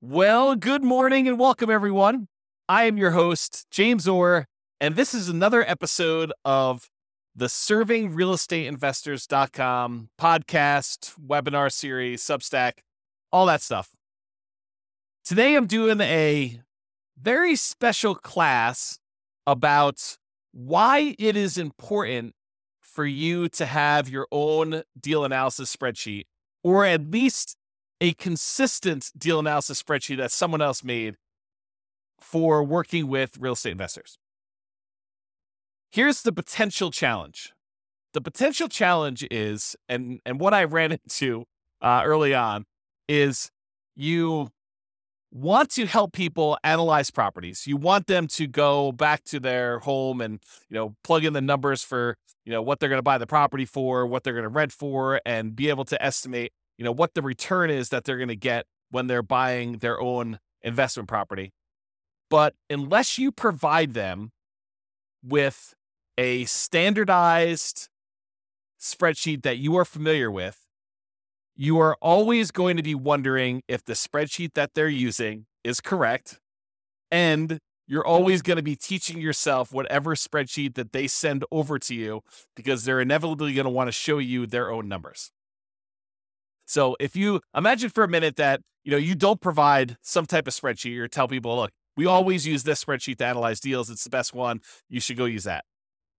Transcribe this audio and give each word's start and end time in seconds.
Well, 0.00 0.54
good 0.54 0.84
morning 0.84 1.26
and 1.26 1.40
welcome, 1.40 1.70
everyone. 1.70 2.28
I 2.68 2.84
am 2.84 2.98
your 2.98 3.10
host, 3.10 3.66
James 3.72 4.06
Orr, 4.06 4.46
and 4.80 4.94
this 4.94 5.12
is 5.12 5.28
another 5.28 5.68
episode 5.68 6.32
of 6.44 6.88
the 7.34 7.46
ServingRealEstateInvestors.com 7.46 10.10
podcast, 10.16 11.14
webinar 11.18 11.72
series, 11.72 12.22
Substack, 12.22 12.74
all 13.32 13.46
that 13.46 13.60
stuff. 13.60 13.88
Today, 15.24 15.56
I'm 15.56 15.66
doing 15.66 16.00
a 16.00 16.60
very 17.20 17.56
special 17.56 18.14
class 18.14 19.00
about 19.48 20.16
why 20.52 21.16
it 21.18 21.36
is 21.36 21.58
important 21.58 22.36
for 22.80 23.04
you 23.04 23.48
to 23.48 23.66
have 23.66 24.08
your 24.08 24.28
own 24.30 24.84
deal 24.98 25.24
analysis 25.24 25.74
spreadsheet, 25.74 26.26
or 26.62 26.84
at 26.84 27.10
least 27.10 27.56
a 28.00 28.12
consistent 28.14 29.10
deal 29.16 29.38
analysis 29.38 29.82
spreadsheet 29.82 30.18
that 30.18 30.30
someone 30.30 30.62
else 30.62 30.84
made 30.84 31.16
for 32.20 32.62
working 32.62 33.08
with 33.08 33.38
real 33.38 33.52
estate 33.54 33.72
investors. 33.72 34.18
Here's 35.90 36.22
the 36.22 36.32
potential 36.32 36.90
challenge. 36.90 37.52
The 38.12 38.20
potential 38.20 38.68
challenge 38.68 39.26
is, 39.30 39.76
and 39.88 40.20
and 40.24 40.40
what 40.40 40.54
I 40.54 40.64
ran 40.64 40.92
into 41.04 41.44
uh, 41.80 42.02
early 42.04 42.34
on 42.34 42.64
is 43.08 43.50
you 43.96 44.50
want 45.30 45.70
to 45.70 45.86
help 45.86 46.12
people 46.12 46.58
analyze 46.64 47.10
properties. 47.10 47.66
You 47.66 47.76
want 47.76 48.06
them 48.06 48.26
to 48.28 48.46
go 48.46 48.92
back 48.92 49.24
to 49.24 49.40
their 49.40 49.80
home 49.80 50.20
and 50.20 50.40
you 50.68 50.74
know 50.74 50.94
plug 51.04 51.24
in 51.24 51.32
the 51.32 51.40
numbers 51.40 51.82
for 51.82 52.16
you 52.44 52.52
know 52.52 52.62
what 52.62 52.80
they're 52.80 52.88
going 52.88 52.98
to 52.98 53.02
buy 53.02 53.18
the 53.18 53.26
property 53.26 53.64
for, 53.64 54.06
what 54.06 54.24
they're 54.24 54.32
going 54.32 54.44
to 54.44 54.48
rent 54.48 54.72
for, 54.72 55.20
and 55.24 55.54
be 55.54 55.68
able 55.68 55.84
to 55.86 56.02
estimate 56.02 56.52
you 56.78 56.84
know 56.84 56.92
what 56.92 57.14
the 57.14 57.22
return 57.22 57.70
is 57.70 57.90
that 57.90 58.04
they're 58.04 58.16
going 58.16 58.28
to 58.28 58.36
get 58.36 58.66
when 58.90 59.08
they're 59.08 59.22
buying 59.22 59.78
their 59.78 60.00
own 60.00 60.38
investment 60.62 61.08
property. 61.08 61.52
But 62.30 62.54
unless 62.70 63.18
you 63.18 63.32
provide 63.32 63.94
them 63.94 64.32
with 65.22 65.74
a 66.16 66.44
standardized 66.44 67.88
spreadsheet 68.80 69.42
that 69.42 69.58
you 69.58 69.76
are 69.76 69.84
familiar 69.84 70.30
with, 70.30 70.64
you 71.56 71.78
are 71.80 71.96
always 72.00 72.50
going 72.50 72.76
to 72.76 72.82
be 72.82 72.94
wondering 72.94 73.62
if 73.66 73.84
the 73.84 73.94
spreadsheet 73.94 74.54
that 74.54 74.74
they're 74.74 74.88
using 74.88 75.46
is 75.64 75.80
correct. 75.80 76.38
And 77.10 77.58
you're 77.86 78.06
always 78.06 78.42
going 78.42 78.58
to 78.58 78.62
be 78.62 78.76
teaching 78.76 79.18
yourself 79.18 79.72
whatever 79.72 80.14
spreadsheet 80.14 80.74
that 80.74 80.92
they 80.92 81.06
send 81.08 81.44
over 81.50 81.78
to 81.78 81.94
you 81.94 82.22
because 82.54 82.84
they're 82.84 83.00
inevitably 83.00 83.54
going 83.54 83.64
to 83.64 83.70
want 83.70 83.88
to 83.88 83.92
show 83.92 84.18
you 84.18 84.46
their 84.46 84.70
own 84.70 84.88
numbers. 84.88 85.32
So 86.68 86.96
if 87.00 87.16
you 87.16 87.40
imagine 87.56 87.88
for 87.88 88.04
a 88.04 88.08
minute 88.08 88.36
that, 88.36 88.60
you 88.84 88.92
know, 88.92 88.98
you 88.98 89.14
don't 89.14 89.40
provide 89.40 89.96
some 90.02 90.26
type 90.26 90.46
of 90.46 90.52
spreadsheet 90.52 90.98
or 90.98 91.08
tell 91.08 91.26
people, 91.26 91.56
look, 91.56 91.70
we 91.96 92.04
always 92.04 92.46
use 92.46 92.62
this 92.62 92.84
spreadsheet 92.84 93.16
to 93.16 93.26
analyze 93.26 93.58
deals. 93.58 93.88
It's 93.88 94.04
the 94.04 94.10
best 94.10 94.34
one. 94.34 94.60
You 94.88 95.00
should 95.00 95.16
go 95.16 95.24
use 95.24 95.44
that. 95.44 95.64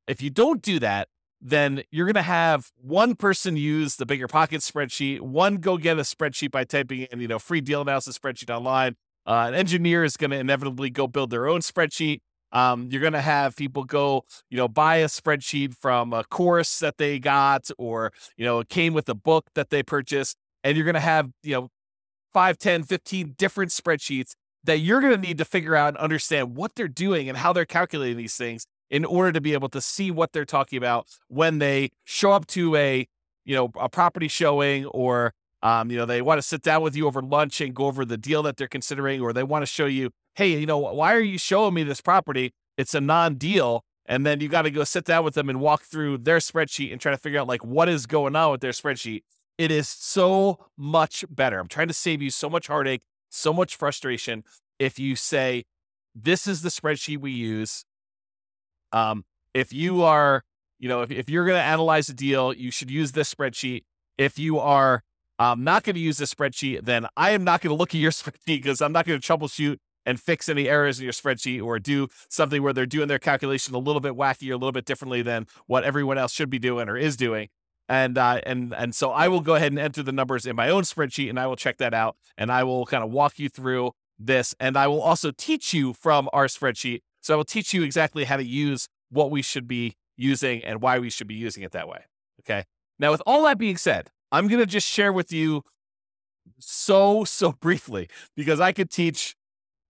If 0.08 0.24
you 0.24 0.32
don't 0.32 0.64
do 0.64 0.80
that, 0.80 1.08
then 1.40 1.84
you're 1.92 2.08
going 2.08 2.16
to 2.16 2.24
have 2.24 2.72
one 2.76 3.16
person 3.16 3.58
use 3.58 3.96
the 3.96 4.08
bigger 4.08 4.28
pocket 4.28 4.62
spreadsheet, 4.62 5.22
one 5.22 5.58
go 5.58 5.78
get 5.78 6.00
a 6.00 6.02
spreadsheet 6.02 6.52
by 6.52 6.64
typing 6.64 7.04
in, 7.04 7.22
you 7.22 7.28
know, 7.28 7.40
free 7.40 7.62
deal 7.62 7.82
analysis 7.82 8.18
spreadsheet 8.18 8.54
online. 8.54 8.96
Uh, 9.28 9.46
an 9.48 9.54
engineer 9.54 10.04
is 10.04 10.18
going 10.18 10.32
to 10.32 10.38
inevitably 10.38 10.90
go 10.90 11.06
build 11.06 11.30
their 11.30 11.48
own 11.48 11.60
spreadsheet. 11.62 12.22
Um, 12.52 12.90
you're 12.92 13.02
going 13.02 13.14
to 13.14 13.22
have 13.22 13.56
people 13.56 13.84
go, 13.84 14.24
you 14.50 14.58
know, 14.58 14.68
buy 14.68 14.98
a 14.98 15.06
spreadsheet 15.06 15.76
from 15.76 16.14
a 16.14 16.24
course 16.24 16.80
that 16.80 16.98
they 16.98 17.20
got 17.20 17.70
or, 17.78 18.12
you 18.38 18.46
know, 18.46 18.60
it 18.60 18.70
came 18.70 18.94
with 18.94 19.08
a 19.10 19.16
book 19.16 19.48
that 19.56 19.70
they 19.70 19.84
purchased. 19.84 20.36
And 20.64 20.76
you're 20.76 20.86
going 20.86 20.96
to 20.96 21.00
have, 21.00 21.30
you 21.44 21.54
know, 21.54 21.70
5, 22.34 22.58
10, 22.58 22.84
15 22.84 23.36
different 23.38 23.72
spreadsheets 23.72 24.32
that 24.64 24.80
you're 24.80 25.02
going 25.02 25.14
to 25.14 25.28
need 25.28 25.38
to 25.38 25.46
figure 25.46 25.76
out 25.76 25.90
and 25.90 25.98
understand 25.98 26.56
what 26.56 26.76
they're 26.76 26.88
doing 26.88 27.30
and 27.30 27.38
how 27.38 27.54
they're 27.54 27.66
calculating 27.66 28.18
these 28.18 28.36
things 28.36 28.66
in 28.90 29.06
order 29.06 29.32
to 29.32 29.42
be 29.42 29.54
able 29.54 29.70
to 29.70 29.82
see 29.82 30.12
what 30.12 30.34
they're 30.34 30.46
talking 30.46 30.78
about 30.78 31.08
when 31.28 31.60
they 31.60 31.90
show 32.04 32.32
up 32.32 32.46
to 32.48 32.76
a, 32.76 33.08
you 33.46 33.56
know, 33.56 33.72
a 33.80 33.88
property 33.88 34.28
showing 34.28 34.86
or 34.88 35.34
um, 35.62 35.92
you 35.92 35.98
know, 35.98 36.06
they 36.06 36.22
want 36.22 36.38
to 36.38 36.42
sit 36.42 36.62
down 36.62 36.82
with 36.82 36.96
you 36.96 37.08
over 37.08 37.22
lunch 37.22 37.60
and 37.62 37.74
go 37.76 37.86
over 37.86 38.06
the 38.06 38.18
deal 38.18 38.44
that 38.44 38.58
they're 38.58 38.68
considering, 38.68 39.22
or 39.22 39.34
they 39.34 39.44
want 39.44 39.62
to 39.62 39.66
show 39.66 39.86
you, 39.86 40.12
hey, 40.36 40.58
you 40.58 40.66
know, 40.66 40.78
why 40.78 41.14
are 41.14 41.22
you 41.22 41.38
showing 41.38 41.74
me 41.74 41.84
this 41.84 42.02
property? 42.02 42.54
It's 42.78 42.94
a 42.94 43.02
non-deal. 43.02 43.84
And 44.06 44.26
then 44.26 44.40
you 44.40 44.48
got 44.50 44.64
to 44.64 44.72
go 44.72 44.84
sit 44.84 45.06
down 45.06 45.24
with 45.24 45.36
them 45.36 45.50
and 45.50 45.60
walk 45.60 45.84
through 45.84 46.20
their 46.20 46.40
spreadsheet 46.40 46.92
and 46.92 47.00
try 47.00 47.12
to 47.12 47.18
figure 47.18 47.40
out 47.40 47.48
like 47.48 47.64
what 47.64 47.90
is 47.90 48.08
going 48.08 48.36
on 48.36 48.52
with 48.52 48.62
their 48.62 48.72
spreadsheet. 48.72 49.22
It 49.58 49.70
is 49.70 49.88
so 49.88 50.66
much 50.78 51.26
better. 51.30 51.60
I'm 51.60 51.68
trying 51.68 51.90
to 51.90 51.94
save 51.94 52.22
you 52.22 52.32
so 52.32 52.50
much 52.50 52.68
heartache, 52.68 53.04
so 53.30 53.54
much 53.54 53.76
frustration 53.76 54.44
if 54.80 54.98
you 54.98 55.16
say, 55.16 55.66
this 56.16 56.48
is 56.48 56.62
the 56.62 56.70
spreadsheet 56.70 57.20
we 57.20 57.32
use. 57.32 57.86
Um, 58.92 59.26
if 59.54 59.72
you 59.74 60.02
are, 60.02 60.44
you 60.80 60.90
know, 60.90 61.02
if, 61.02 61.12
if 61.12 61.30
you're 61.30 61.46
going 61.46 61.60
to 61.60 61.64
analyze 61.64 62.10
a 62.10 62.14
deal, 62.14 62.54
you 62.54 62.72
should 62.72 62.90
use 62.90 63.12
this 63.12 63.32
spreadsheet. 63.34 63.84
If 64.18 64.40
you 64.40 64.58
are 64.60 65.04
um, 65.40 65.64
not 65.64 65.84
going 65.84 65.96
to 65.96 66.02
use 66.02 66.18
this 66.18 66.34
spreadsheet, 66.34 66.84
then 66.84 67.08
I 67.18 67.32
am 67.32 67.44
not 67.44 67.62
going 67.62 67.70
to 67.70 67.76
look 67.76 67.96
at 67.96 68.02
your 68.02 68.12
spreadsheet 68.12 68.40
because 68.46 68.82
I'm 68.82 68.92
not 68.92 69.06
going 69.06 69.20
to 69.20 69.26
troubleshoot 69.26 69.78
and 70.06 70.20
fix 70.20 70.50
any 70.50 70.68
errors 70.68 71.00
in 71.00 71.04
your 71.04 71.14
spreadsheet 71.14 71.64
or 71.64 71.80
do 71.80 72.08
something 72.30 72.62
where 72.62 72.74
they're 72.74 72.86
doing 72.86 73.08
their 73.08 73.20
calculation 73.20 73.74
a 73.74 73.80
little 73.80 74.02
bit 74.02 74.14
wacky 74.14 74.50
or 74.50 74.54
a 74.54 74.58
little 74.58 74.72
bit 74.72 74.86
differently 74.86 75.22
than 75.22 75.48
what 75.68 75.84
everyone 75.84 76.18
else 76.18 76.34
should 76.34 76.50
be 76.50 76.60
doing 76.60 76.90
or 76.90 76.98
is 76.98 77.18
doing. 77.18 77.48
And 77.88 78.20
uh, 78.20 78.42
and 78.46 78.74
and 78.74 78.94
so 78.94 79.12
I 79.12 79.28
will 79.28 79.42
go 79.42 79.56
ahead 79.56 79.72
and 79.72 79.80
enter 79.80 80.04
the 80.04 80.12
numbers 80.12 80.46
in 80.46 80.56
my 80.56 80.70
own 80.70 80.84
spreadsheet 80.84 81.30
and 81.30 81.40
I 81.40 81.48
will 81.48 81.56
check 81.56 81.78
that 81.78 81.94
out 81.94 82.18
and 82.38 82.52
I 82.52 82.64
will 82.64 82.86
kind 82.86 83.04
of 83.04 83.10
walk 83.10 83.40
you 83.40 83.50
through 83.50 83.94
this 84.20 84.54
and 84.60 84.78
I 84.78 84.88
will 84.88 85.02
also 85.02 85.32
teach 85.32 85.74
you 85.74 85.94
from 85.94 86.30
our 86.32 86.46
spreadsheet. 86.46 87.00
So 87.22 87.34
I 87.34 87.38
will 87.38 87.46
teach 87.46 87.74
you 87.74 87.84
exactly 87.84 88.26
how 88.26 88.38
to 88.38 88.46
use 88.46 88.88
what 89.10 89.32
we 89.32 89.42
should 89.42 89.68
be 89.68 89.96
using 90.18 90.64
and 90.64 90.82
why 90.82 91.00
we 91.00 91.10
should 91.10 91.28
be 91.28 91.36
using 91.36 91.64
it 91.64 91.72
that 91.72 91.88
way. 91.88 92.06
Okay. 92.42 92.66
Now, 93.00 93.12
with 93.12 93.22
all 93.26 93.44
that 93.44 93.58
being 93.58 93.78
said, 93.78 94.10
I'm 94.32 94.48
going 94.48 94.60
to 94.60 94.66
just 94.66 94.88
share 94.88 95.12
with 95.12 95.32
you 95.32 95.64
so, 96.60 97.24
so 97.24 97.52
briefly 97.60 98.10
because 98.36 98.60
I 98.60 98.72
could 98.72 98.90
teach 98.90 99.36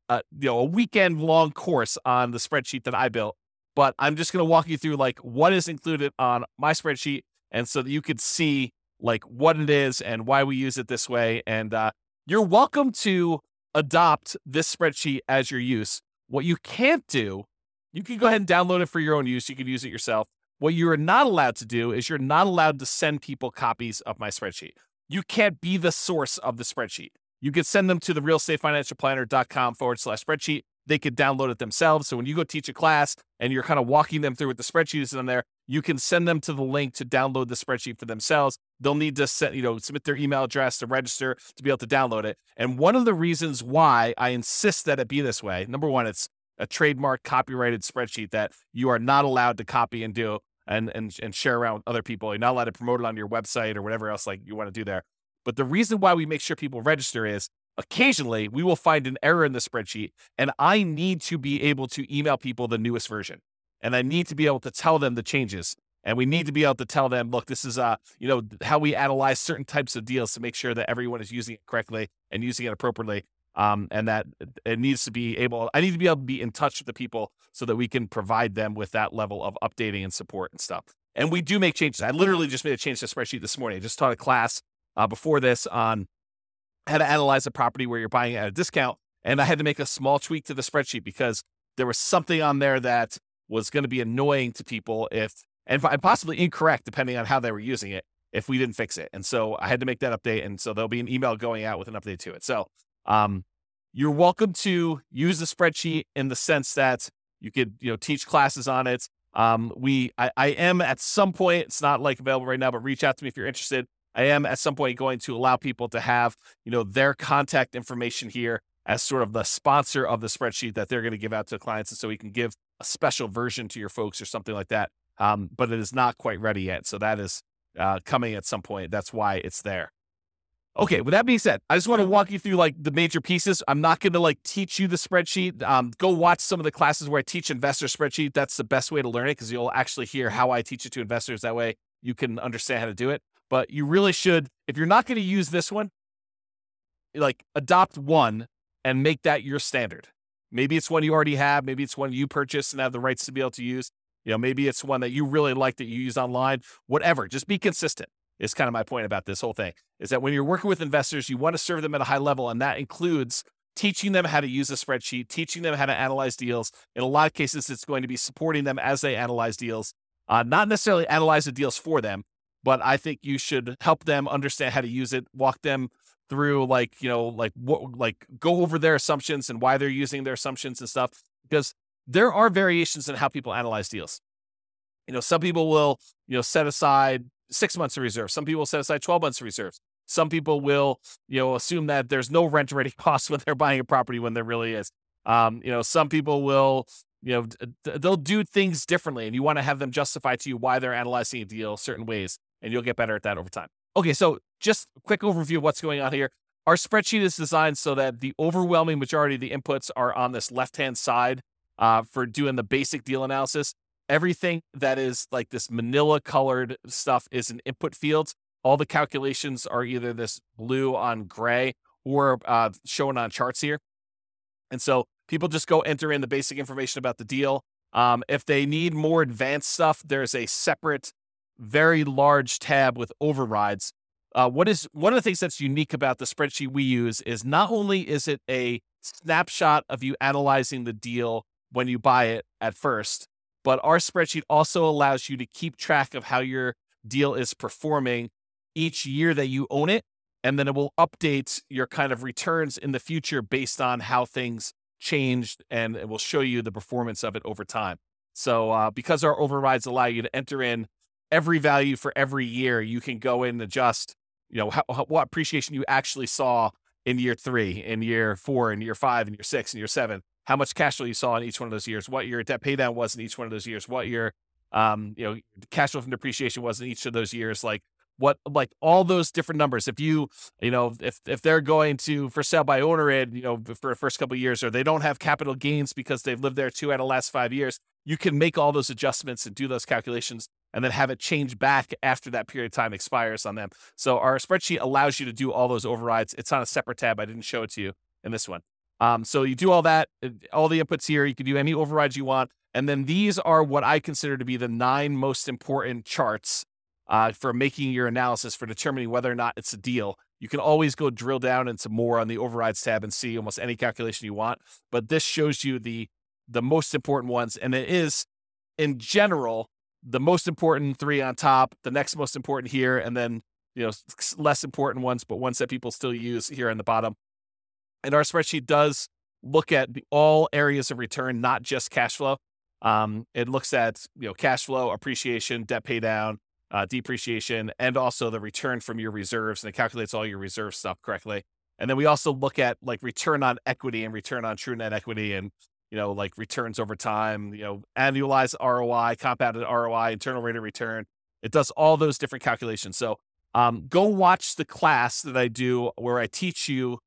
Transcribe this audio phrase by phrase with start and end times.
[0.10, 3.36] you know, a weekend long course on the spreadsheet that I built,
[3.76, 7.22] but I'm just going to walk you through like what is included on my spreadsheet.
[7.52, 10.88] And so that you could see like what it is and why we use it
[10.88, 11.42] this way.
[11.48, 11.92] And uh,
[12.26, 13.40] you're welcome to
[13.74, 16.02] adopt this spreadsheet as your use.
[16.28, 17.46] What you can't do,
[17.92, 19.50] you can go ahead and download it for your own use.
[19.50, 20.28] You can use it yourself.
[20.60, 24.02] What you are not allowed to do is you're not allowed to send people copies
[24.02, 24.74] of my spreadsheet.
[25.08, 27.12] You can't be the source of the spreadsheet.
[27.40, 30.64] You could send them to the realestatefinancialplanner.com forward slash spreadsheet.
[30.86, 32.10] They could download it themselves.
[32.10, 34.58] So when you go teach a class and you're kind of walking them through with
[34.58, 37.56] the spreadsheet is in there, you can send them to the link to download the
[37.56, 38.58] spreadsheet for themselves.
[38.82, 41.78] They'll need to set, you know, submit their email address to register to be able
[41.78, 42.38] to download it.
[42.58, 46.06] And one of the reasons why I insist that it be this way, number one,
[46.06, 46.28] it's
[46.58, 51.14] a trademark copyrighted spreadsheet that you are not allowed to copy and do and and
[51.22, 52.32] and share around with other people.
[52.32, 54.68] You're not allowed to promote it on your website or whatever else like you want
[54.68, 55.04] to do there.
[55.44, 59.18] But the reason why we make sure people register is occasionally we will find an
[59.24, 63.10] error in the spreadsheet and I need to be able to email people the newest
[63.10, 63.42] version.
[63.82, 65.76] And I need to be able to tell them the changes.
[66.04, 68.42] And we need to be able to tell them, look, this is uh, you know,
[68.62, 71.62] how we analyze certain types of deals to make sure that everyone is using it
[71.66, 73.24] correctly and using it appropriately
[73.56, 74.26] um, and that
[74.66, 76.86] it needs to be able i need to be able to be in touch with
[76.86, 80.52] the people so that we can provide them with that level of updating and support
[80.52, 80.86] and stuff.
[81.16, 82.02] And we do make changes.
[82.02, 83.78] I literally just made a change to the spreadsheet this morning.
[83.78, 84.62] I just taught a class
[84.96, 86.08] uh, before this on
[86.88, 89.64] how to analyze a property where you're buying at a discount and i had to
[89.64, 91.44] make a small tweak to the spreadsheet because
[91.78, 93.18] there was something on there that
[93.48, 97.52] was going to be annoying to people if and possibly incorrect depending on how they
[97.52, 99.10] were using it if we didn't fix it.
[99.14, 101.64] And so i had to make that update and so there'll be an email going
[101.64, 102.44] out with an update to it.
[102.44, 102.68] So
[103.06, 103.44] um,
[103.94, 107.10] you're welcome to use the spreadsheet in the sense that
[107.40, 109.08] you could, you know, teach classes on it.
[109.34, 112.84] Um, we, I, I am at some point, it's not like available right now, but
[112.84, 113.86] reach out to me if you're interested.
[114.16, 116.36] I am at some point going to allow people to have,
[116.66, 120.90] you know, their contact information here as sort of the sponsor of the spreadsheet that
[120.90, 121.92] they're going to give out to clients.
[121.92, 124.90] And so we can give a special version to your folks or something like that.
[125.20, 126.88] Um, but it is not quite ready yet.
[126.88, 127.42] So that is
[127.78, 128.90] uh, coming at some point.
[128.90, 129.92] That's why it's there.
[130.80, 133.20] Okay, with that being said, I just want to walk you through like the major
[133.20, 133.62] pieces.
[133.68, 135.62] I'm not going to like teach you the spreadsheet.
[135.62, 138.34] Um, go watch some of the classes where I teach investor spreadsheet.
[138.34, 140.94] That's the best way to learn it because you'll actually hear how I teach it
[140.94, 141.42] to investors.
[141.42, 143.22] That way you can understand how to do it.
[143.50, 145.92] But you really should, if you're not going to use this one,
[147.14, 148.48] like adopt one
[148.86, 150.08] and make that your standard.
[150.50, 151.66] Maybe it's one you already have.
[151.66, 153.92] Maybe it's one you purchased and have the rights to be able to use.
[154.24, 156.62] You know, maybe it's one that you really like that you use online.
[156.88, 158.10] Whatever, just be consistent.
[158.40, 159.74] Is kind of my point about this whole thing.
[160.00, 162.18] Is that when you're working with investors, you want to serve them at a high
[162.18, 163.44] level, and that includes
[163.76, 166.72] teaching them how to use a spreadsheet, teaching them how to analyze deals.
[166.96, 169.94] In a lot of cases, it's going to be supporting them as they analyze deals,
[170.28, 172.24] uh, not necessarily analyze the deals for them,
[172.64, 175.90] but I think you should help them understand how to use it, walk them
[176.30, 180.24] through like you know like what like go over their assumptions and why they're using
[180.24, 181.74] their assumptions and stuff because
[182.08, 184.22] there are variations in how people analyze deals
[185.08, 188.66] you know some people will you know set aside six months of reserves some people
[188.66, 192.46] set aside 12 months of reserves some people will you know assume that there's no
[192.46, 194.92] rent ready costs when they're buying a property when there really is
[195.26, 196.86] um, you know some people will
[197.22, 197.48] you know
[197.98, 200.94] they'll do things differently and you want to have them justify to you why they're
[200.94, 204.40] analyzing a deal certain ways and you'll get better at that over time Okay, so
[204.60, 206.32] just a quick overview of what's going on here.
[206.68, 210.52] Our spreadsheet is designed so that the overwhelming majority of the inputs are on this
[210.52, 211.42] left hand side
[211.78, 213.74] uh, for doing the basic deal analysis.
[214.10, 218.34] Everything that is like this manila colored stuff is an input field.
[218.64, 221.74] All the calculations are either this blue on gray
[222.04, 223.80] or uh, shown on charts here.
[224.72, 227.64] And so people just go enter in the basic information about the deal.
[227.94, 231.14] Um, if they need more advanced stuff, there's a separate
[231.60, 233.94] very large tab with overrides.
[234.36, 237.44] Uh, what is one of the things that's unique about the spreadsheet we use is
[237.44, 242.46] not only is it a snapshot of you analyzing the deal when you buy it
[242.62, 243.28] at first,
[243.70, 246.74] but our spreadsheet also allows you to keep track of how your
[247.08, 248.32] deal is performing
[248.74, 250.02] each year that you own it.
[250.44, 254.26] And then it will update your kind of returns in the future based on how
[254.26, 257.98] things changed and it will show you the performance of it over time.
[258.34, 260.88] So, uh, because our overrides allow you to enter in
[261.32, 264.16] every value for every year, you can go in and adjust,
[264.50, 266.72] you know, how, how, what appreciation you actually saw
[267.06, 270.24] in year three, in year four, in year five, in year six, in year seven,
[270.50, 272.60] how much cash flow you saw in each one of those years, what your debt
[272.60, 274.34] paydown was in each one of those years, what your,
[274.72, 277.84] um, you know, cash flow from depreciation was in each of those years, like
[278.18, 279.88] what, like all those different numbers.
[279.88, 280.28] If you,
[280.60, 283.92] you know, if if they're going to for sale by owner in, you know, for
[283.92, 286.92] the first couple years, or they don't have capital gains because they've lived there two
[286.92, 289.86] out of the last five years, you can make all those adjustments and do those
[289.86, 293.70] calculations and then have it change back after that period of time expires on them.
[293.96, 296.34] So our spreadsheet allows you to do all those overrides.
[296.40, 297.20] It's on a separate tab.
[297.20, 297.94] I didn't show it to you
[298.24, 298.62] in this one.
[299.00, 301.26] Um, so you do all that, uh, all the inputs here.
[301.26, 302.52] You can do any overrides you want.
[302.74, 306.66] And then these are what I consider to be the nine most important charts
[307.08, 310.16] uh, for making your analysis for determining whether or not it's a deal.
[310.40, 313.60] You can always go drill down into more on the overrides tab and see almost
[313.60, 314.60] any calculation you want.
[314.92, 316.08] But this shows you the
[316.52, 318.26] the most important ones, and it is
[318.78, 319.70] in general
[320.02, 323.42] the most important three on top, the next most important here, and then
[323.76, 323.92] you know
[324.38, 327.16] less important ones, but ones that people still use here on the bottom.
[328.04, 329.08] And our spreadsheet does
[329.44, 332.38] look at all areas of return, not just cash flow.
[332.82, 336.40] Um, it looks at you know cash flow, appreciation, debt pay down,
[336.72, 340.76] uh, depreciation, and also the return from your reserves, and it calculates all your reserve
[340.76, 341.44] stuff correctly.
[341.78, 344.94] And then we also look at like return on equity and return on true net
[344.94, 345.52] equity and
[345.92, 350.64] you know, like returns over time, you know, annualized ROI, compounded ROI, internal rate of
[350.64, 351.06] return.
[351.42, 352.98] It does all those different calculations.
[352.98, 353.18] So
[353.56, 357.00] um, go watch the class that I do where I teach you,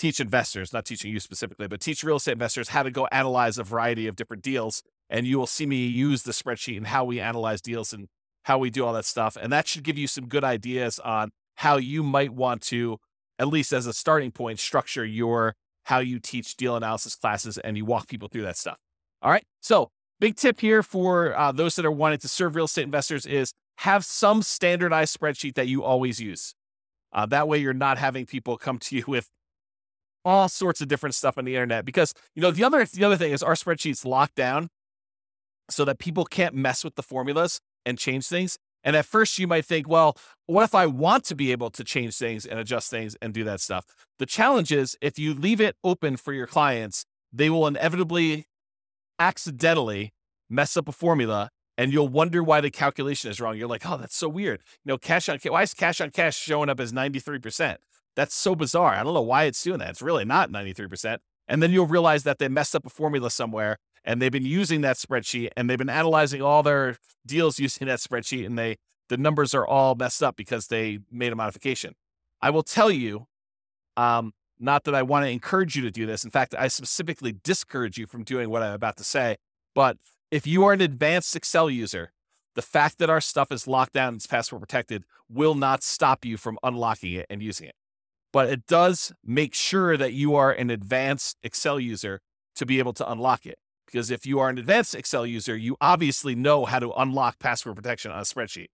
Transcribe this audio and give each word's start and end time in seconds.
teach 0.00 0.18
investors, 0.18 0.72
not 0.72 0.86
teaching 0.86 1.12
you 1.12 1.20
specifically, 1.20 1.68
but 1.68 1.80
teach 1.80 2.02
real 2.02 2.16
estate 2.16 2.32
investors 2.32 2.70
how 2.70 2.82
to 2.82 2.90
go 2.90 3.06
analyze 3.12 3.58
a 3.58 3.62
variety 3.62 4.06
of 4.06 4.16
different 4.16 4.42
deals. 4.42 4.82
And 5.10 5.26
you 5.26 5.38
will 5.38 5.46
see 5.46 5.66
me 5.66 5.86
use 5.86 6.22
the 6.22 6.32
spreadsheet 6.32 6.78
and 6.78 6.86
how 6.86 7.04
we 7.04 7.20
analyze 7.20 7.60
deals 7.60 7.92
and 7.92 8.08
how 8.44 8.58
we 8.58 8.70
do 8.70 8.84
all 8.84 8.94
that 8.94 9.04
stuff. 9.04 9.36
And 9.40 9.52
that 9.52 9.68
should 9.68 9.82
give 9.82 9.98
you 9.98 10.06
some 10.06 10.26
good 10.26 10.42
ideas 10.42 10.98
on 11.00 11.30
how 11.56 11.76
you 11.76 12.02
might 12.02 12.32
want 12.32 12.62
to, 12.62 12.98
at 13.38 13.48
least 13.48 13.72
as 13.72 13.86
a 13.86 13.92
starting 13.92 14.30
point, 14.30 14.58
structure 14.58 15.04
your 15.04 15.54
how 15.84 15.98
you 15.98 16.18
teach 16.18 16.56
deal 16.56 16.76
analysis 16.76 17.14
classes 17.14 17.58
and 17.58 17.76
you 17.76 17.84
walk 17.84 18.08
people 18.08 18.28
through 18.28 18.42
that 18.42 18.56
stuff. 18.56 18.78
All 19.20 19.30
right. 19.30 19.44
So, 19.60 19.90
big 20.18 20.36
tip 20.36 20.60
here 20.60 20.82
for 20.82 21.36
uh, 21.36 21.52
those 21.52 21.76
that 21.76 21.84
are 21.84 21.90
wanting 21.90 22.20
to 22.20 22.28
serve 22.28 22.54
real 22.54 22.64
estate 22.66 22.84
investors 22.84 23.26
is 23.26 23.52
have 23.78 24.04
some 24.04 24.42
standardized 24.42 25.18
spreadsheet 25.18 25.54
that 25.54 25.68
you 25.68 25.82
always 25.82 26.20
use. 26.20 26.54
Uh, 27.12 27.26
that 27.26 27.48
way, 27.48 27.58
you're 27.58 27.74
not 27.74 27.98
having 27.98 28.24
people 28.24 28.56
come 28.56 28.78
to 28.78 28.96
you 28.96 29.04
with 29.08 29.28
all 30.24 30.48
sorts 30.48 30.80
of 30.80 30.88
different 30.88 31.14
stuff 31.14 31.38
on 31.38 31.44
the 31.44 31.54
internet. 31.54 31.84
Because 31.84 32.14
you 32.34 32.42
know 32.42 32.50
the 32.50 32.64
other 32.64 32.84
the 32.84 33.04
other 33.04 33.16
thing 33.16 33.32
is 33.32 33.42
our 33.42 33.54
spreadsheets 33.54 34.04
locked 34.04 34.34
down 34.34 34.68
so 35.70 35.84
that 35.84 35.98
people 35.98 36.24
can't 36.24 36.54
mess 36.54 36.84
with 36.84 36.96
the 36.96 37.02
formulas 37.02 37.60
and 37.86 37.98
change 37.98 38.26
things. 38.26 38.58
And 38.82 38.96
at 38.96 39.04
first, 39.04 39.38
you 39.38 39.46
might 39.46 39.66
think, 39.66 39.88
well, 39.88 40.16
what 40.46 40.64
if 40.64 40.74
I 40.74 40.86
want 40.86 41.24
to 41.24 41.34
be 41.34 41.52
able 41.52 41.70
to 41.70 41.84
change 41.84 42.16
things 42.16 42.46
and 42.46 42.58
adjust 42.58 42.90
things 42.90 43.14
and 43.20 43.34
do 43.34 43.44
that 43.44 43.60
stuff? 43.60 43.84
The 44.18 44.26
challenge 44.26 44.72
is 44.72 44.96
if 45.00 45.18
you 45.18 45.34
leave 45.34 45.60
it 45.60 45.76
open 45.84 46.16
for 46.16 46.32
your 46.32 46.46
clients, 46.46 47.04
they 47.32 47.50
will 47.50 47.66
inevitably 47.66 48.46
accidentally 49.18 50.12
mess 50.48 50.76
up 50.76 50.88
a 50.88 50.92
formula 50.92 51.50
and 51.76 51.92
you'll 51.92 52.08
wonder 52.08 52.42
why 52.42 52.60
the 52.60 52.70
calculation 52.70 53.30
is 53.30 53.40
wrong. 53.40 53.56
You're 53.56 53.68
like, 53.68 53.88
oh, 53.88 53.96
that's 53.96 54.16
so 54.16 54.28
weird. 54.28 54.60
You 54.84 54.90
know, 54.90 54.98
cash 54.98 55.28
on 55.28 55.38
cash, 55.38 55.50
why 55.50 55.62
is 55.62 55.74
cash 55.74 56.00
on 56.00 56.10
cash 56.10 56.36
showing 56.36 56.68
up 56.68 56.80
as 56.80 56.92
93%? 56.92 57.76
That's 58.20 58.34
so 58.34 58.54
bizarre. 58.54 58.92
I 58.92 59.02
don't 59.02 59.14
know 59.14 59.22
why 59.22 59.44
it's 59.44 59.62
doing 59.62 59.78
that. 59.78 59.88
It's 59.88 60.02
really 60.02 60.26
not 60.26 60.50
93%. 60.50 61.20
And 61.48 61.62
then 61.62 61.70
you'll 61.70 61.86
realize 61.86 62.22
that 62.24 62.38
they 62.38 62.48
messed 62.48 62.76
up 62.76 62.84
a 62.84 62.90
formula 62.90 63.30
somewhere 63.30 63.78
and 64.04 64.20
they've 64.20 64.30
been 64.30 64.44
using 64.44 64.82
that 64.82 64.96
spreadsheet 64.96 65.48
and 65.56 65.70
they've 65.70 65.78
been 65.78 65.88
analyzing 65.88 66.42
all 66.42 66.62
their 66.62 66.98
deals 67.24 67.58
using 67.58 67.86
that 67.86 67.98
spreadsheet 67.98 68.44
and 68.44 68.58
they 68.58 68.76
the 69.08 69.16
numbers 69.16 69.54
are 69.54 69.66
all 69.66 69.94
messed 69.94 70.22
up 70.22 70.36
because 70.36 70.66
they 70.66 70.98
made 71.10 71.32
a 71.32 71.34
modification. 71.34 71.94
I 72.42 72.50
will 72.50 72.62
tell 72.62 72.90
you, 72.90 73.26
um, 73.96 74.34
not 74.58 74.84
that 74.84 74.94
I 74.94 75.00
want 75.00 75.24
to 75.24 75.30
encourage 75.30 75.74
you 75.74 75.80
to 75.84 75.90
do 75.90 76.04
this. 76.04 76.22
In 76.22 76.30
fact, 76.30 76.54
I 76.58 76.68
specifically 76.68 77.34
discourage 77.42 77.96
you 77.96 78.06
from 78.06 78.22
doing 78.22 78.50
what 78.50 78.62
I'm 78.62 78.74
about 78.74 78.98
to 78.98 79.04
say. 79.04 79.36
But 79.74 79.96
if 80.30 80.46
you 80.46 80.62
are 80.66 80.74
an 80.74 80.82
advanced 80.82 81.34
Excel 81.34 81.70
user, 81.70 82.12
the 82.54 82.60
fact 82.60 82.98
that 82.98 83.08
our 83.08 83.22
stuff 83.22 83.50
is 83.50 83.66
locked 83.66 83.94
down 83.94 84.08
and 84.08 84.16
it's 84.18 84.26
password 84.26 84.60
protected 84.60 85.04
will 85.30 85.54
not 85.54 85.82
stop 85.82 86.26
you 86.26 86.36
from 86.36 86.58
unlocking 86.62 87.14
it 87.14 87.24
and 87.30 87.42
using 87.42 87.68
it. 87.68 87.74
But 88.32 88.48
it 88.48 88.66
does 88.66 89.12
make 89.24 89.54
sure 89.54 89.96
that 89.96 90.12
you 90.12 90.34
are 90.36 90.52
an 90.52 90.70
advanced 90.70 91.36
Excel 91.42 91.80
user 91.80 92.20
to 92.56 92.66
be 92.66 92.78
able 92.78 92.92
to 92.94 93.10
unlock 93.10 93.46
it. 93.46 93.58
Because 93.86 94.10
if 94.10 94.24
you 94.24 94.38
are 94.38 94.48
an 94.48 94.58
advanced 94.58 94.94
Excel 94.94 95.26
user, 95.26 95.56
you 95.56 95.76
obviously 95.80 96.36
know 96.36 96.64
how 96.64 96.78
to 96.78 96.92
unlock 96.92 97.40
password 97.40 97.74
protection 97.74 98.12
on 98.12 98.18
a 98.18 98.22
spreadsheet. 98.22 98.68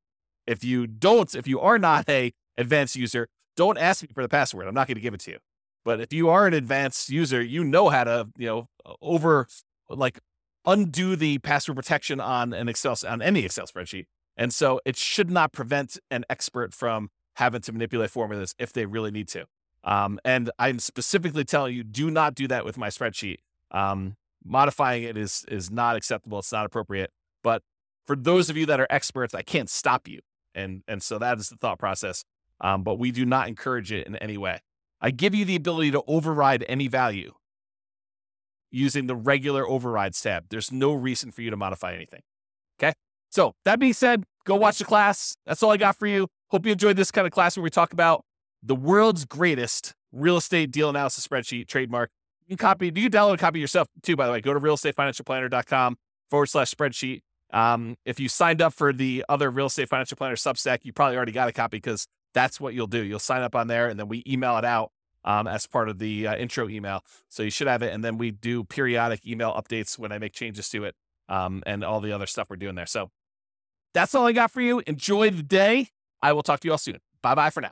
If 0.47 0.63
you 0.63 0.87
don't, 0.87 1.35
if 1.35 1.49
you 1.49 1.59
are 1.61 1.79
not 1.79 2.09
a 2.09 2.33
advanced 2.59 2.97
user, 2.97 3.29
don't 3.57 3.79
ask 3.79 4.03
me 4.03 4.11
for 4.13 4.23
the 4.23 4.29
password. 4.29 4.67
I'm 4.67 4.75
not 4.75 4.87
going 4.87 4.97
to 4.97 5.01
give 5.01 5.15
it 5.15 5.21
to 5.21 5.33
you. 5.33 5.39
But 5.85 6.01
if 6.01 6.13
you 6.13 6.29
are 6.29 6.47
an 6.47 6.53
advanced 6.53 7.09
user, 7.09 7.43
you 7.43 7.65
know 7.65 7.89
how 7.89 8.05
to, 8.05 8.29
you 8.37 8.47
know, 8.47 8.69
over 9.01 9.47
like 9.89 10.21
undo 10.67 11.17
the 11.17 11.39
password 11.39 11.77
protection 11.77 12.21
on 12.21 12.53
an 12.53 12.69
Excel 12.69 12.97
on 13.09 13.23
any 13.23 13.45
Excel 13.45 13.67
spreadsheet. 13.67 14.05
And 14.37 14.53
so 14.53 14.81
it 14.85 14.97
should 14.97 15.31
not 15.31 15.53
prevent 15.53 15.97
an 16.11 16.25
expert 16.29 16.75
from 16.75 17.09
having 17.37 17.61
to 17.63 17.73
manipulate 17.73 18.11
formulas 18.11 18.55
if 18.59 18.73
they 18.73 18.87
really 18.87 19.11
need 19.11 19.29
to. 19.29 19.47
Um, 19.85 20.19
and 20.25 20.51
I'm 20.59 20.79
specifically 20.79 21.45
telling 21.45 21.75
you, 21.75 21.85
do 21.85 22.11
not 22.11 22.35
do 22.35 22.49
that 22.49 22.65
with 22.65 22.77
my 22.77 22.89
spreadsheet. 22.89 23.39
Um, 23.71 24.17
modifying 24.45 25.05
it 25.05 25.17
is 25.17 25.45
is 25.49 25.71
not 25.71 25.97
acceptable. 25.97 26.41
It's 26.41 26.53
not 26.53 26.67
appropriate. 26.67 27.11
But 27.43 27.63
for 28.05 28.17
those 28.17 28.51
of 28.51 28.57
you 28.57 28.67
that 28.67 28.81
are 28.81 28.87
experts, 28.91 29.35
I 29.35 29.43
can't 29.43 29.71
stop 29.71 30.09
you. 30.09 30.21
And 30.55 30.83
and 30.89 31.03
so 31.03 31.19
that 31.19 31.39
is 31.39 31.49
the 31.49 31.57
thought 31.57 31.79
process. 31.79 32.25
Um, 32.61 32.83
but 32.83 32.99
we 32.99 33.11
do 33.11 33.25
not 33.27 33.49
encourage 33.49 33.93
it 33.93 34.07
in 34.07 34.17
any 34.17 34.39
way. 34.39 34.61
I 35.01 35.11
give 35.11 35.35
you 35.35 35.45
the 35.45 35.57
ability 35.57 35.91
to 35.93 36.03
override 36.07 36.65
any 36.69 36.89
value 36.89 37.35
using 38.71 39.07
the 39.07 39.15
regular 39.15 39.69
overrides 39.69 40.21
tab. 40.21 40.47
There's 40.49 40.73
no 40.73 40.93
reason 40.95 41.31
for 41.31 41.43
you 41.43 41.51
to 41.51 41.57
modify 41.57 41.95
anything. 41.95 42.23
Okay. 42.81 42.95
So 43.31 43.55
that 43.65 43.79
being 43.79 43.93
said, 43.93 44.25
go 44.45 44.57
watch 44.57 44.79
the 44.79 44.85
class. 44.85 45.37
That's 45.47 45.63
all 45.63 45.71
I 45.71 45.77
got 45.77 45.97
for 45.97 46.07
you. 46.07 46.29
Hope 46.51 46.67
you 46.67 46.73
enjoyed 46.73 46.97
this 46.97 47.11
kind 47.11 47.27
of 47.27 47.33
class 47.33 47.57
where 47.57 47.65
we 47.65 47.71
talk 47.71 47.93
about 47.93 48.25
the 48.63 48.77
world's 48.77 49.25
greatest 49.25 49.95
real 50.13 50.37
estate 50.37 50.71
deal 50.71 50.89
analysis 50.89 51.27
spreadsheet 51.27 51.67
trademark 51.69 52.11
you 52.47 52.57
can 52.57 52.65
copy, 52.65 52.91
do 52.91 53.01
you 53.01 53.11
can 53.11 53.21
download 53.21 53.35
a 53.35 53.39
copy 53.39 53.59
yourself 53.59 53.89
too, 54.03 54.17
by 54.17 54.27
the 54.27 54.33
way. 54.33 54.41
Go 54.41 54.55
to 54.55 54.61
realestatefinancialplanner.com 54.61 55.99
forward 56.31 56.47
slash 56.47 56.73
spreadsheet. 56.73 57.23
Um, 57.53 57.97
if 58.05 58.21
you 58.21 58.29
signed 58.29 58.63
up 58.63 58.73
for 58.73 58.93
the 58.93 59.25
other 59.29 59.51
real 59.51 59.67
estate 59.67 59.89
financial 59.89 60.17
planner 60.17 60.37
Substack, 60.37 60.81
you 60.83 60.93
probably 60.93 61.17
already 61.17 61.33
got 61.33 61.49
a 61.49 61.53
copy 61.53 61.79
because 61.79 62.07
that's 62.35 62.61
what 62.61 62.75
you'll 62.75 62.87
do. 62.87 63.03
You'll 63.03 63.19
sign 63.19 63.43
up 63.43 63.55
on 63.55 63.67
there 63.67 63.89
and 63.89 63.99
then 63.99 64.09
we 64.09 64.23
email 64.27 64.57
it 64.59 64.65
out 64.65 64.93
um, 65.25 65.47
as 65.47 65.67
part 65.67 65.89
of 65.89 65.99
the 65.99 66.29
uh, 66.29 66.37
intro 66.37 66.69
email. 66.69 67.03
So 67.29 67.43
you 67.43 67.51
should 67.51 67.67
have 67.67 67.83
it. 67.83 67.93
And 67.93 68.05
then 68.05 68.17
we 68.17 68.31
do 68.31 68.63
periodic 68.65 69.27
email 69.27 69.53
updates 69.53 69.99
when 69.99 70.13
I 70.13 70.19
make 70.19 70.33
changes 70.33 70.69
to 70.71 70.85
it 70.85 70.95
um, 71.29 71.63
and 71.67 71.83
all 71.83 72.01
the 72.01 72.13
other 72.13 72.27
stuff 72.27 72.49
we're 72.49 72.57
doing 72.57 72.75
there. 72.75 72.87
So 72.87 73.11
that's 73.93 74.15
all 74.15 74.27
I 74.27 74.33
got 74.33 74.51
for 74.51 74.61
you. 74.61 74.83
Enjoy 74.87 75.31
the 75.31 75.43
day. 75.43 75.89
I 76.27 76.33
will 76.33 76.43
talk 76.43 76.59
to 76.61 76.67
you 76.69 76.73
all 76.73 76.79
soon. 76.79 76.99
Bye 77.23 77.37
bye 77.37 77.51
for 77.51 77.61
now. 77.61 77.71